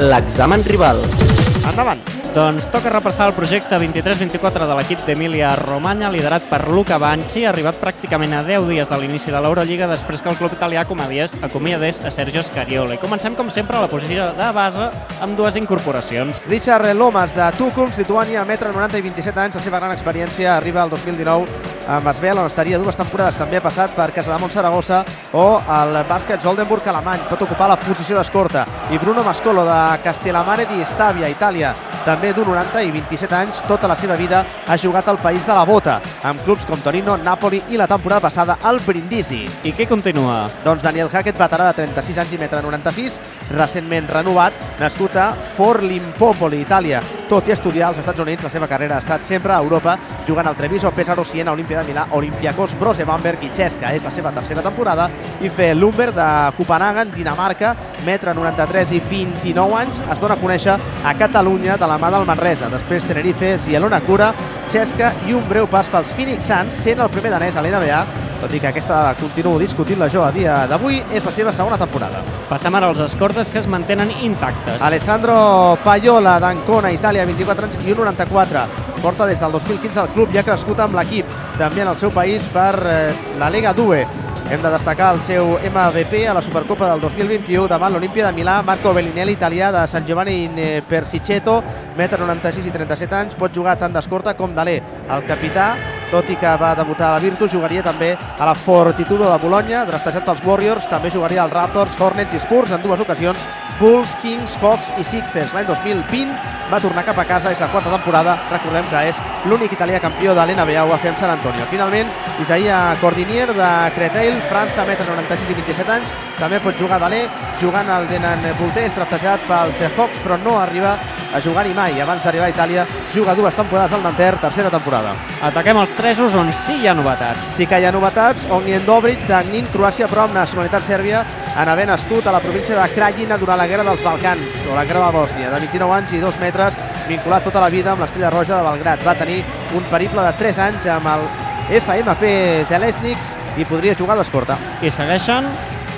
l'examen 0.00 0.64
rival. 0.64 0.96
Endavant. 1.68 2.00
Doncs 2.30 2.68
toca 2.70 2.92
repassar 2.92 3.26
el 3.28 3.34
projecte 3.34 3.76
23-24 3.76 4.68
de 4.68 4.76
l'equip 4.78 5.00
d'Emília 5.04 5.50
Romagna, 5.58 6.08
liderat 6.14 6.44
per 6.48 6.60
Luca 6.70 6.96
Banci, 7.02 7.42
arribat 7.44 7.76
pràcticament 7.82 8.36
a 8.38 8.44
10 8.46 8.68
dies 8.70 8.88
de 8.88 8.98
l'inici 9.00 9.34
de 9.34 9.40
l'Eurolliga 9.42 9.88
després 9.90 10.22
que 10.22 10.30
el 10.30 10.38
club 10.38 10.54
italià 10.54 10.84
acomiadés, 10.86 11.34
acomiadés 11.42 11.98
a 12.06 12.12
Sergio 12.14 12.44
Scariolo. 12.46 12.94
I 12.94 13.02
comencem, 13.02 13.34
com 13.34 13.50
sempre, 13.50 13.76
a 13.76 13.82
la 13.84 13.90
posició 13.90 14.30
de 14.38 14.52
base 14.54 14.86
amb 15.20 15.36
dues 15.36 15.58
incorporacions. 15.60 16.38
Richard 16.48 16.94
Lomas, 16.94 17.34
de 17.34 17.50
Tucum, 17.58 17.90
Lituània, 17.98 18.46
metre 18.46 18.72
90 18.72 19.02
i 19.02 19.04
27 19.10 19.44
anys. 19.44 19.58
La 19.58 19.66
seva 19.66 19.82
gran 19.82 19.98
experiència 19.98 20.56
arriba 20.56 20.86
al 20.86 20.94
2019 20.94 21.69
amb 21.90 22.06
Esbel, 22.06 22.38
on 22.38 22.46
estaria 22.46 22.78
dues 22.78 22.96
temporades. 22.96 23.36
També 23.38 23.58
ha 23.58 23.64
passat 23.64 23.94
per 23.96 24.10
Casademont 24.14 24.52
Saragossa 24.52 25.02
o 25.34 25.44
el 25.80 25.98
bàsquet 26.08 26.42
Zoldenburg 26.44 26.86
alemany. 26.86 27.24
Pot 27.30 27.42
ocupar 27.46 27.68
la 27.70 27.78
posició 27.80 28.18
d'escorta. 28.18 28.64
I 28.94 28.98
Bruno 29.02 29.24
Mascolo, 29.26 29.64
de 29.66 29.80
Castellamare 30.04 30.68
di 30.70 30.84
Stabia, 30.86 31.30
Itàlia, 31.30 31.74
també 32.04 32.32
d'un 32.32 32.48
90 32.48 32.82
i 32.86 32.92
27 32.94 33.36
anys. 33.36 33.62
Tota 33.68 33.90
la 33.90 33.96
seva 33.98 34.16
vida 34.16 34.44
ha 34.66 34.78
jugat 34.78 35.08
al 35.08 35.20
país 35.20 35.46
de 35.46 35.54
la 35.56 35.66
bota, 35.68 36.00
amb 36.22 36.42
clubs 36.46 36.66
com 36.68 36.80
Torino, 36.80 37.16
Napoli 37.16 37.62
i 37.68 37.80
la 37.80 37.88
temporada 37.90 38.22
passada 38.28 38.58
al 38.62 38.80
Brindisi. 38.86 39.46
I 39.64 39.72
qui 39.72 39.86
continua? 39.86 40.46
Doncs 40.64 40.84
Daniel 40.86 41.10
Hackett, 41.12 41.38
veterà 41.38 41.70
de 41.70 41.82
36 41.82 42.22
anys 42.22 42.36
i 42.36 42.40
metre 42.40 42.62
96, 42.62 43.18
recentment 43.50 44.08
renovat, 44.08 44.54
nascut 44.80 45.16
a 45.16 45.32
Forlimpopoli, 45.56 46.62
Itàlia. 46.64 47.02
Tot 47.30 47.46
i 47.46 47.52
estudiar 47.54 47.86
als 47.86 47.98
Estats 48.00 48.18
Units, 48.18 48.42
la 48.42 48.50
seva 48.50 48.66
carrera 48.66 48.96
ha 48.96 49.02
estat 49.04 49.22
sempre 49.22 49.52
a 49.54 49.60
Europa, 49.62 49.92
jugant 50.26 50.48
al 50.50 50.56
Treviso, 50.58 50.90
Pesaro, 50.90 51.22
Siena, 51.24 51.52
Olímpia 51.52 51.78
de 51.78 51.92
Milà, 51.92 52.08
Olympiacos, 52.18 52.72
Brose, 52.80 53.04
Bamberg 53.06 53.44
i 53.46 53.50
Xesca. 53.54 53.92
És 53.94 54.02
la 54.02 54.10
seva 54.10 54.32
tercera 54.34 54.64
temporada 54.64 55.06
i 55.38 55.46
fer 55.48 55.68
Lumber 55.76 56.08
de 56.16 56.26
Copenhagen, 56.56 57.12
Dinamarca, 57.14 57.76
metre 58.04 58.34
93 58.34 58.96
i 58.98 59.00
29 59.12 59.78
anys. 59.78 60.00
Es 60.10 60.18
dona 60.18 60.34
a 60.34 60.42
conèixer 60.42 60.74
a 60.74 61.12
Catalunya 61.20 61.76
de 61.78 61.86
la 61.86 62.00
mà 62.02 62.10
del 62.10 62.26
Manresa. 62.26 62.72
Després 62.72 63.06
Tenerife, 63.06 63.60
Zielona 63.62 64.02
Cura, 64.02 64.32
Xesca 64.74 65.12
i 65.28 65.38
un 65.38 65.46
breu 65.46 65.70
pas 65.70 65.86
pels 65.86 66.10
Phoenix 66.18 66.50
Suns, 66.50 66.82
sent 66.82 66.98
el 66.98 67.14
primer 67.14 67.30
danès 67.36 67.54
a 67.54 67.62
l'NBA 67.62 68.02
tot 68.40 68.54
i 68.56 68.60
que 68.60 68.70
aquesta 68.70 69.00
continuo 69.20 69.58
discutint-la 69.60 70.08
jo 70.12 70.24
a 70.24 70.30
dia 70.32 70.62
d'avui, 70.70 71.00
és 71.12 71.24
la 71.24 71.32
seva 71.34 71.52
segona 71.52 71.78
temporada. 71.80 72.22
Passem 72.48 72.74
ara 72.74 72.88
als 72.90 73.02
escortes 73.04 73.50
que 73.52 73.60
es 73.60 73.68
mantenen 73.68 74.10
intactes. 74.24 74.80
Alessandro 74.82 75.76
Paiola, 75.84 76.38
d'Ancona, 76.42 76.92
Itàlia, 76.96 77.26
24 77.28 77.68
anys 77.68 77.84
i 77.84 77.92
1,94. 77.92 78.64
Porta 79.00 79.26
des 79.28 79.40
del 79.40 79.52
2015 79.52 80.00
al 80.00 80.10
club 80.14 80.34
i 80.34 80.40
ha 80.40 80.44
crescut 80.44 80.80
amb 80.80 80.96
l'equip, 80.98 81.28
també 81.58 81.84
en 81.84 81.92
el 81.92 82.00
seu 82.00 82.10
país 82.12 82.44
per 82.52 82.74
eh, 82.84 83.14
la 83.40 83.52
Lega 83.52 83.72
2. 83.76 84.18
Hem 84.50 84.62
de 84.64 84.70
destacar 84.72 85.12
el 85.14 85.20
seu 85.22 85.52
MVP 85.60 86.24
a 86.26 86.34
la 86.34 86.42
Supercopa 86.42 86.88
del 86.90 87.00
2021 87.04 87.68
davant 87.70 87.92
l'Olimpia 87.94 88.26
de 88.26 88.34
Milà, 88.34 88.56
Marco 88.66 88.90
Bellinelli, 88.96 89.36
italià 89.38 89.70
de 89.70 89.86
San 89.86 90.04
Giovanni 90.04 90.42
in 90.42 90.58
Persiceto, 90.88 91.60
metre 91.96 92.18
96 92.18 92.66
i 92.66 92.74
37 92.74 93.14
anys, 93.14 93.38
pot 93.38 93.54
jugar 93.54 93.76
tant 93.78 93.94
d'escorta 93.94 94.34
com 94.34 94.50
d'aler. 94.56 94.80
El 95.06 95.22
capità, 95.28 95.76
tot 96.10 96.30
i 96.30 96.36
que 96.36 96.52
va 96.60 96.74
debutar 96.74 97.08
a 97.08 97.16
la 97.16 97.22
Virtus, 97.22 97.52
jugaria 97.54 97.82
també 97.86 98.12
a 98.16 98.46
la 98.48 98.54
Fortitudo 98.58 99.30
de 99.30 99.38
Bologna, 99.42 99.84
draftejat 99.88 100.26
pels 100.26 100.44
Warriors, 100.44 100.88
també 100.90 101.10
jugaria 101.14 101.44
als 101.44 101.54
Raptors, 101.54 101.98
Hornets 102.00 102.34
i 102.34 102.40
Spurs 102.42 102.74
en 102.74 102.82
dues 102.82 103.00
ocasions, 103.00 103.44
Bulls, 103.80 104.16
Kings, 104.22 104.56
Hawks 104.60 104.90
i 105.00 105.04
Sixers. 105.04 105.54
L'any 105.54 105.68
2020 105.70 106.34
va 106.70 106.80
tornar 106.82 107.04
cap 107.06 107.18
a 107.18 107.24
casa, 107.26 107.50
és 107.54 107.62
la 107.62 107.70
quarta 107.72 107.90
temporada, 107.94 108.36
recordem 108.50 108.86
que 108.90 109.04
és 109.10 109.22
l'únic 109.50 109.72
italià 109.74 110.02
campió 110.02 110.34
de 110.34 110.44
l'NBA, 110.44 110.84
ho 110.84 110.90
va 110.90 110.98
fer 111.00 111.14
amb 111.14 111.22
San 111.22 111.32
Antonio. 111.32 111.66
Finalment, 111.70 112.12
Isaia 112.42 112.82
Cordinier 113.00 113.48
de 113.54 113.70
Creteil, 113.96 114.36
França, 114.50 114.84
metre 114.86 115.08
96 115.08 115.50
i 115.54 115.58
27 115.62 115.96
anys, 115.96 116.12
també 116.38 116.60
pot 116.60 116.78
jugar 116.78 117.00
d'aler, 117.02 117.24
jugant 117.62 117.90
al 117.90 118.06
Denan 118.10 118.44
Voltés, 118.60 118.94
draftejat 118.98 119.48
pels 119.48 119.82
Hawks, 119.96 120.22
però 120.26 120.38
no 120.44 120.58
arriba 120.60 120.98
a 121.32 121.40
jugar-hi 121.40 121.74
mai. 121.74 122.00
Abans 122.00 122.24
d'arribar 122.24 122.48
a 122.48 122.54
Itàlia, 122.54 122.86
juga 123.14 123.34
dues 123.34 123.54
temporades 123.54 123.92
al 123.92 124.02
Nanterre, 124.02 124.40
tercera 124.42 124.70
temporada. 124.70 125.14
Ataquem 125.42 125.78
els 125.80 125.92
tresos 125.96 126.34
on 126.34 126.52
sí 126.52 126.80
hi 126.80 126.88
ha 126.88 126.94
novetats. 126.94 127.54
Sí 127.56 127.66
que 127.66 127.80
hi 127.80 127.86
ha 127.86 127.92
novetats. 127.94 128.46
Ognjen 128.50 128.86
Dobric, 128.86 129.22
de 129.28 129.42
Gnin, 129.48 129.68
Croàcia, 129.72 130.08
però 130.10 130.26
amb 130.26 130.38
nacionalitat 130.38 130.86
sèrbia, 130.86 131.24
en 131.50 131.68
haver 131.68 131.86
nascut 131.90 132.26
a 132.26 132.34
la 132.34 132.42
província 132.42 132.78
de 132.78 132.88
Krajina 132.94 133.38
durant 133.38 133.58
la 133.58 133.66
Guerra 133.70 133.86
dels 133.86 134.04
Balcans, 134.04 134.62
o 134.70 134.76
la 134.76 134.84
Guerra 134.84 135.06
de 135.08 135.18
Bòsnia, 135.18 135.50
de 135.50 135.60
29 135.66 135.98
anys 135.98 136.14
i 136.14 136.22
2 136.22 136.40
metres, 136.40 136.78
vinculat 137.08 137.44
tota 137.44 137.62
la 137.62 137.70
vida 137.72 137.92
amb 137.92 138.04
l'Estrella 138.04 138.30
Roja 138.30 138.56
de 138.56 138.68
Belgrat. 138.70 139.04
Va 139.06 139.18
tenir 139.18 139.42
un 139.74 139.86
periple 139.90 140.24
de 140.26 140.32
3 140.44 140.64
anys 140.68 140.88
amb 140.98 141.10
el 141.14 141.28
FMP 141.80 142.64
Zelesnik 142.68 143.58
i 143.58 143.66
podria 143.66 143.96
jugar 143.98 144.16
d'escorta. 144.18 144.56
I 144.82 144.90
segueixen 144.94 145.46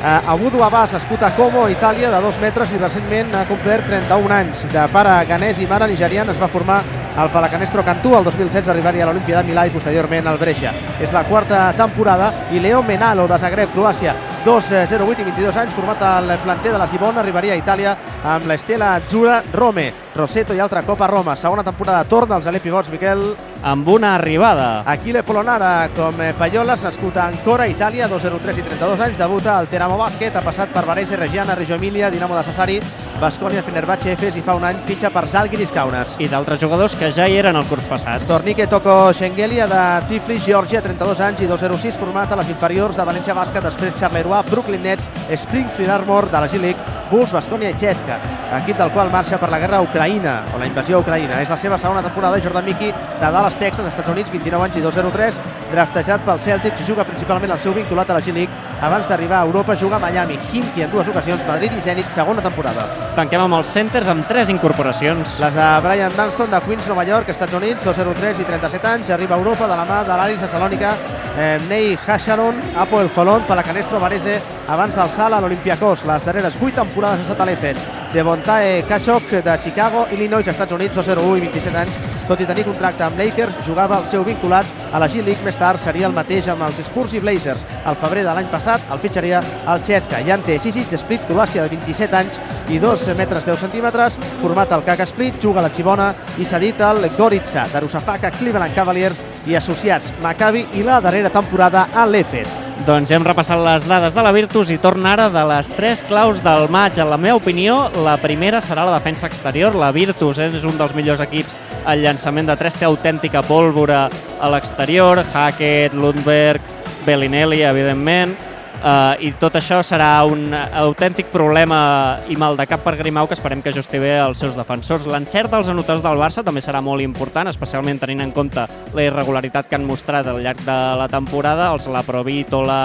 Abudu 0.03 0.59
Abbas, 0.65 0.91
nascut 0.93 1.23
a 1.23 1.31
Como, 1.31 1.69
Itàlia, 1.71 2.09
de 2.11 2.21
2 2.21 2.39
metres 2.43 2.73
i 2.75 2.79
recentment 2.81 3.37
ha 3.39 3.45
complert 3.47 3.87
31 3.87 4.35
anys. 4.35 4.65
De 4.73 4.83
pare 4.91 5.13
ganès 5.29 5.61
i 5.63 5.67
mare 5.71 5.87
nigeriana 5.87 6.35
es 6.35 6.41
va 6.43 6.49
formar 6.51 6.81
al 7.23 7.31
Palacanestro 7.31 7.85
Cantú 7.87 8.17
el 8.19 8.25
2016 8.25 8.73
arribaria 8.73 9.05
a 9.05 9.13
l'Olimpia 9.13 9.39
de 9.39 9.53
Milà 9.53 9.69
i 9.69 9.71
posteriorment 9.71 10.27
al 10.27 10.41
Brescia. 10.43 10.73
És 10.99 11.15
la 11.15 11.23
quarta 11.29 11.69
temporada 11.79 12.33
i 12.51 12.59
Leo 12.59 12.83
Menalo 12.83 13.29
de 13.31 13.39
Zagreb, 13.39 13.71
Croàcia, 13.77 14.17
2-0-8 14.45 15.23
i 15.23 15.29
22 15.31 15.61
anys, 15.63 15.77
format 15.77 16.03
al 16.03 16.35
planter 16.43 16.73
de 16.73 16.83
la 16.83 16.89
Sibona, 16.91 17.21
arribaria 17.23 17.55
a 17.55 17.63
Itàlia 17.63 17.95
amb 18.25 18.47
l'Estela 18.47 19.01
Giura 19.09 19.43
Rome, 19.53 19.93
Roseto 20.15 20.55
i 20.55 20.61
altra 20.61 20.83
Copa 20.83 21.07
Roma. 21.07 21.35
Segona 21.37 21.65
temporada 21.65 22.05
torna 22.05 22.37
als 22.37 22.47
Alep 22.47 22.63
Pivots, 22.63 22.91
Miquel. 22.91 23.23
amb 23.63 23.87
una 23.89 24.17
arribada. 24.17 24.83
Aquile 24.85 25.23
Polonara 25.23 25.89
com 25.95 26.21
eh, 26.21 26.33
Paioles, 26.35 26.83
nascut 26.83 27.17
a 27.17 27.29
Ancora, 27.29 27.69
Itàlia, 27.71 28.09
2-0-3 28.11 28.59
i 28.59 28.65
32 28.67 29.01
anys, 29.07 29.19
debuta 29.19 29.57
al 29.57 29.69
Teramo 29.71 29.95
Bàsquet, 30.01 30.35
ha 30.35 30.43
passat 30.43 30.73
per 30.75 30.83
Varese, 30.85 31.15
Reggiana, 31.17 31.55
Reggio 31.55 31.77
Emilia, 31.77 32.11
Dinamo 32.11 32.35
de 32.35 32.43
Sassari, 32.43 32.81
Bascònia, 33.21 33.63
Fenerbahce, 33.63 34.17
Efes 34.17 34.35
i 34.35 34.43
fa 34.43 34.57
un 34.59 34.67
any 34.67 34.81
fitxa 34.89 35.13
per 35.15 35.29
Zalgiris 35.31 35.71
Kaunas. 35.71 36.17
I 36.19 36.27
d'altres 36.27 36.59
jugadors 36.59 36.97
que 36.99 37.13
ja 37.15 37.29
hi 37.31 37.37
eren 37.39 37.55
el 37.55 37.69
curs 37.71 37.87
passat. 37.87 38.27
Tornique 38.27 38.67
Toko 38.67 39.13
Schengelia 39.15 39.69
de 39.71 39.85
Tiflis, 40.11 40.43
Georgia, 40.45 40.83
32 40.83 41.23
anys 41.29 41.45
i 41.47 41.47
2-0-6, 41.47 42.01
format 42.03 42.33
a 42.35 42.41
les 42.43 42.51
inferiors 42.51 42.99
de 42.99 43.07
València 43.07 43.39
Bàsquet, 43.39 43.63
després 43.63 43.95
Charleroi, 43.95 44.43
Brooklyn 44.51 44.83
Nets, 44.83 45.07
Springfield 45.37 46.01
Armor 46.01 46.27
de 46.35 46.41
la 46.43 46.51
G-League, 46.51 46.92
Bulls, 47.13 47.33
Bascònia 47.35 47.69
i 47.69 47.77
Xesca, 47.77 48.17
equip 48.57 48.79
del 48.81 48.91
qual 48.95 49.11
marxa 49.13 49.37
per 49.41 49.51
la 49.53 49.59
guerra 49.61 49.79
a 49.79 49.85
Ucraïna, 49.85 50.39
o 50.55 50.61
la 50.61 50.67
invasió 50.67 50.97
a 50.97 51.03
Ucraïna. 51.05 51.43
És 51.45 51.51
la 51.53 51.59
seva 51.61 51.79
segona 51.79 52.01
temporada, 52.05 52.41
Jordan 52.41 52.65
Mickey, 52.65 52.93
de 52.93 53.31
Dallas, 53.35 53.59
Texas, 53.61 53.91
Estats 53.91 54.09
Units, 54.09 54.31
29 54.33 54.65
anys 54.65 54.79
i 54.81 54.85
2-0-3, 54.87 55.41
draftejat 55.73 56.25
pel 56.25 56.41
Celtics, 56.41 56.85
juga 56.89 57.05
principalment 57.05 57.53
el 57.53 57.61
seu 57.61 57.75
vinculat 57.77 58.11
a 58.11 58.17
la 58.17 58.23
G-League. 58.25 58.61
Abans 58.81 59.09
d'arribar 59.11 59.43
a 59.43 59.49
Europa, 59.49 59.77
juga 59.77 59.97
a 59.97 60.03
Miami, 60.03 60.39
Himki 60.53 60.87
en 60.87 60.93
dues 60.93 61.09
ocasions, 61.13 61.45
Madrid 61.49 61.77
i 61.77 61.83
Zenit, 61.85 62.09
segona 62.09 62.45
temporada. 62.45 62.87
Tanquem 63.17 63.45
amb 63.45 63.61
els 63.61 63.73
centers 63.77 64.09
amb 64.09 64.25
tres 64.29 64.49
incorporacions. 64.49 65.37
Les 65.43 65.59
de 65.59 65.69
Brian 65.85 66.17
Dunston, 66.17 66.51
de 66.51 66.63
Queens, 66.65 66.89
Nova 66.89 67.05
York, 67.05 67.29
Estats 67.29 67.61
Units, 67.61 67.85
2-0-3 67.85 68.41
i 68.41 68.49
37 68.49 68.89
anys, 68.95 69.13
arriba 69.13 69.37
a 69.37 69.43
Europa 69.43 69.69
de 69.69 69.77
la 69.77 69.85
mà 69.85 70.01
de 70.09 70.17
l'Aris 70.17 70.49
Salònica, 70.49 70.97
eh, 71.39 71.59
Ney 71.69 71.99
Hasharon, 72.07 72.55
Apoel 72.77 73.09
Jolón, 73.11 73.43
Palacanestro, 73.43 74.01
Varese, 74.01 74.41
abans 74.69 74.95
del 74.97 75.09
Sala, 75.09 75.41
l'Olimpiakos. 75.41 76.05
Les 76.07 76.25
darreres 76.25 76.57
8 76.61 76.75
temporades 76.83 77.21
ha 77.21 77.29
estat 77.29 77.41
a 77.41 77.47
l'Efes. 77.47 77.85
De 78.13 78.23
Bontae 78.23 78.83
Kashok, 78.89 79.39
de 79.45 79.59
Chicago, 79.63 80.07
Illinois, 80.13 80.47
Estats 80.47 80.73
Units, 80.73 80.97
2-0-1 80.97 81.39
i 81.39 81.47
27 81.49 81.79
anys. 81.87 82.12
Tot 82.29 82.41
i 82.41 82.47
tenir 82.47 82.65
contracte 82.65 83.05
amb 83.05 83.19
Lakers, 83.19 83.59
jugava 83.67 83.99
el 83.99 84.07
seu 84.07 84.23
vinculat 84.25 84.69
a 84.95 85.01
la 85.03 85.09
G-League. 85.11 85.43
Més 85.45 85.59
tard 85.59 85.81
seria 85.83 86.07
el 86.09 86.15
mateix 86.17 86.49
amb 86.53 86.65
els 86.69 86.79
Spurs 86.87 87.17
i 87.17 87.21
Blazers. 87.23 87.67
Al 87.85 87.99
febrer 87.99 88.23
de 88.27 88.35
l'any 88.37 88.49
passat 88.53 88.87
el 88.95 89.03
fitxaria 89.03 89.43
el 89.43 89.85
Xesca. 89.87 90.23
Jante 90.27 90.59
Sisic, 90.63 90.89
de 90.91 91.01
Split, 91.01 91.27
Croàcia, 91.29 91.67
de 91.67 91.75
27 91.77 92.19
anys 92.23 92.41
i 92.71 92.79
2 92.83 93.09
metres 93.19 93.47
10 93.51 93.67
centímetres, 93.67 94.19
format 94.41 94.73
al 94.73 94.87
Kaka 94.87 95.07
Split, 95.11 95.43
juga 95.43 95.61
a 95.61 95.67
la 95.67 95.75
Xibona 95.75 96.13
i 96.39 96.47
cedit 96.47 96.81
al 96.81 97.03
Goritza, 97.19 97.67
de 97.73 97.83
Rusafaka, 97.83 98.31
Cleveland 98.39 98.79
Cavaliers 98.79 99.23
i 99.47 99.59
associats 99.59 100.15
Maccabi 100.23 100.69
i 100.79 100.87
la 100.87 101.01
darrera 101.03 101.33
temporada 101.35 101.89
a 101.93 102.07
l'Efes. 102.07 102.62
Doncs 102.83 103.13
hem 103.15 103.23
repassat 103.23 103.61
les 103.63 103.85
dades 103.87 104.15
de 104.17 104.23
la 104.25 104.33
Virtus 104.35 104.71
i 104.75 104.79
torna 104.83 105.13
ara 105.13 105.29
de 105.31 105.43
les 105.47 105.69
tres 105.77 106.01
claus 106.09 106.41
del 106.43 106.67
maig. 106.73 106.97
En 106.99 107.11
la 107.13 107.19
meva 107.21 107.39
opinió, 107.39 107.77
la 108.03 108.17
primera 108.19 108.59
serà 108.65 108.83
la 108.89 108.97
defensa 108.97 109.29
exterior. 109.29 109.77
La 109.79 109.93
Virtus 109.95 110.41
és 110.43 110.65
un 110.67 110.75
dels 110.81 110.95
millors 110.99 111.23
equips 111.23 111.55
al 111.87 112.03
llançament 112.03 112.49
de 112.51 112.57
tres, 112.59 112.75
té 112.75 112.89
autèntica 112.89 113.45
pólvora 113.47 114.09
a 114.41 114.51
l'exterior, 114.51 115.23
Hackett, 115.23 115.95
Lundberg, 115.95 116.63
Bellinelli, 117.07 117.63
evidentment, 117.67 118.35
Uh, 118.83 119.15
I 119.23 119.29
tot 119.39 119.55
això 119.55 119.77
serà 119.87 120.25
un 120.27 120.51
autèntic 120.51 121.29
problema 121.31 122.19
i 122.27 122.35
mal 122.35 122.57
de 122.59 122.65
cap 122.67 122.83
per 122.83 122.97
Grimau 122.99 123.29
que 123.31 123.37
esperem 123.39 123.61
que 123.63 123.71
ajusti 123.71 124.01
bé 124.03 124.17
els 124.19 124.43
seus 124.43 124.57
defensors. 124.59 125.07
L'encert 125.07 125.53
dels 125.55 125.71
anotadors 125.71 126.03
del 126.03 126.19
Barça 126.19 126.43
també 126.43 126.59
serà 126.65 126.81
molt 126.83 127.05
important, 127.05 127.47
especialment 127.47 128.01
tenint 128.03 128.25
en 128.25 128.33
compte 128.35 128.67
la 128.67 129.05
irregularitat 129.07 129.71
que 129.71 129.79
han 129.79 129.87
mostrat 129.87 130.27
al 130.27 130.43
llarg 130.43 130.65
de 130.67 130.79
la 130.99 131.07
temporada. 131.07 131.71
Els 131.71 131.87
Laprovitola, 131.95 132.81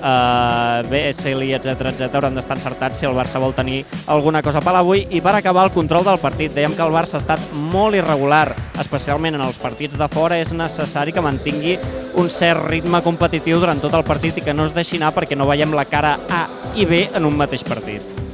uh, 0.00 0.80
Vesely, 0.90 1.52
etc 1.56 1.92
etc 1.92 2.18
hauran 2.18 2.36
d'estar 2.36 2.58
encertats 2.58 3.00
si 3.00 3.08
el 3.08 3.16
Barça 3.16 3.40
vol 3.42 3.54
tenir 3.56 3.84
alguna 4.06 4.42
cosa 4.42 4.62
per 4.64 4.74
avui. 4.76 5.06
I 5.10 5.20
per 5.20 5.34
acabar 5.36 5.66
el 5.68 5.74
control 5.74 6.04
del 6.06 6.20
partit, 6.22 6.54
dèiem 6.56 6.76
que 6.76 6.86
el 6.86 6.94
Barça 6.94 7.18
ha 7.18 7.22
estat 7.22 7.44
molt 7.72 7.98
irregular, 7.98 8.48
especialment 8.80 9.38
en 9.38 9.44
els 9.46 9.60
partits 9.60 9.98
de 9.98 10.08
fora. 10.08 10.40
És 10.40 10.54
necessari 10.56 11.12
que 11.12 11.24
mantingui 11.24 11.76
un 12.20 12.30
cert 12.32 12.66
ritme 12.68 13.02
competitiu 13.04 13.60
durant 13.60 13.80
tot 13.82 13.94
el 13.94 14.06
partit 14.08 14.40
i 14.40 14.46
que 14.46 14.56
no 14.56 14.66
es 14.66 14.74
deixi 14.76 14.98
anar 14.98 15.14
perquè 15.16 15.38
no 15.38 15.48
veiem 15.50 15.76
la 15.76 15.86
cara 15.88 16.16
A 16.30 16.46
i 16.74 16.86
B 16.86 17.06
en 17.14 17.28
un 17.28 17.36
mateix 17.36 17.64
partit. 17.66 18.29